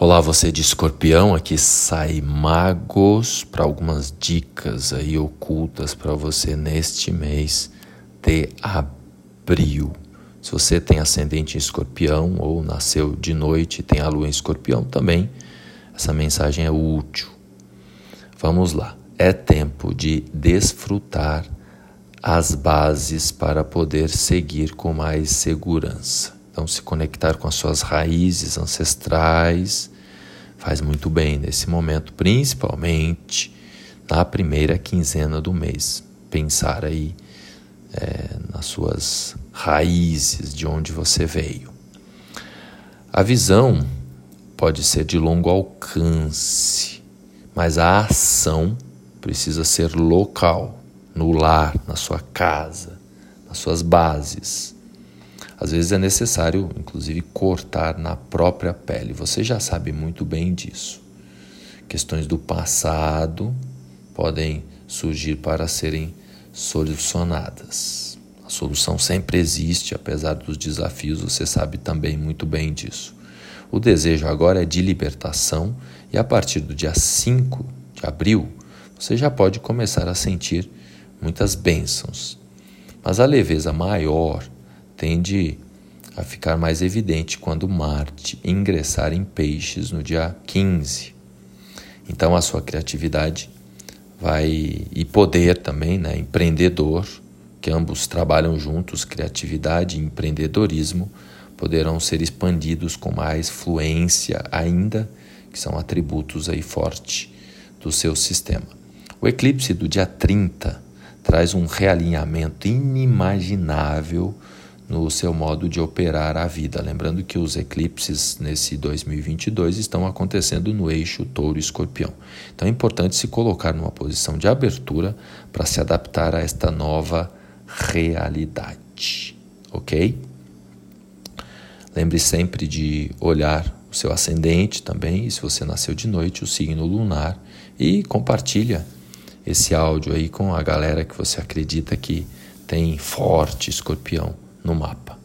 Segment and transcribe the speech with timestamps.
[0.00, 7.10] Olá, você de escorpião, aqui sai Magos para algumas dicas aí ocultas para você neste
[7.10, 7.72] mês
[8.22, 9.92] de abril.
[10.40, 14.30] Se você tem ascendente em escorpião ou nasceu de noite e tem a lua em
[14.30, 15.28] escorpião também,
[15.92, 17.26] essa mensagem é útil.
[18.38, 18.96] Vamos lá.
[19.18, 21.44] É tempo de desfrutar
[22.22, 26.37] as bases para poder seguir com mais segurança.
[26.58, 29.88] Então, se conectar com as suas raízes ancestrais
[30.56, 33.54] faz muito bem nesse momento, principalmente
[34.10, 36.02] na primeira quinzena do mês.
[36.28, 37.14] Pensar aí
[37.92, 41.72] é, nas suas raízes, de onde você veio.
[43.12, 43.86] A visão
[44.56, 47.00] pode ser de longo alcance,
[47.54, 48.76] mas a ação
[49.20, 50.80] precisa ser local,
[51.14, 52.98] no lar, na sua casa,
[53.46, 54.76] nas suas bases.
[55.60, 59.12] Às vezes é necessário, inclusive, cortar na própria pele.
[59.12, 61.02] Você já sabe muito bem disso.
[61.88, 63.54] Questões do passado
[64.14, 66.14] podem surgir para serem
[66.52, 68.16] solucionadas.
[68.46, 73.14] A solução sempre existe, apesar dos desafios, você sabe também muito bem disso.
[73.70, 75.76] O desejo agora é de libertação
[76.12, 78.48] e a partir do dia 5 de abril
[78.98, 80.68] você já pode começar a sentir
[81.20, 82.38] muitas bênçãos.
[83.04, 84.42] Mas a leveza maior
[84.98, 85.56] tende
[86.16, 91.14] a ficar mais evidente quando Marte ingressar em Peixes no dia 15.
[92.08, 93.48] Então a sua criatividade
[94.20, 97.06] vai e poder também, né, empreendedor,
[97.60, 101.08] que ambos trabalham juntos, criatividade e empreendedorismo,
[101.56, 105.08] poderão ser expandidos com mais fluência ainda,
[105.52, 107.32] que são atributos aí fortes
[107.80, 108.66] do seu sistema.
[109.20, 110.82] O eclipse do dia 30
[111.22, 114.34] traz um realinhamento inimaginável
[114.88, 116.80] no seu modo de operar a vida.
[116.80, 122.12] Lembrando que os eclipses nesse 2022 estão acontecendo no eixo touro-escorpião.
[122.54, 125.14] Então é importante se colocar numa posição de abertura
[125.52, 127.30] para se adaptar a esta nova
[127.66, 129.36] realidade.
[129.70, 130.16] Ok?
[131.94, 136.46] Lembre sempre de olhar o seu ascendente também, e se você nasceu de noite, o
[136.46, 137.38] signo lunar,
[137.78, 138.86] e compartilha
[139.46, 142.26] esse áudio aí com a galera que você acredita que
[142.66, 144.34] tem forte escorpião
[144.68, 145.17] no mapa.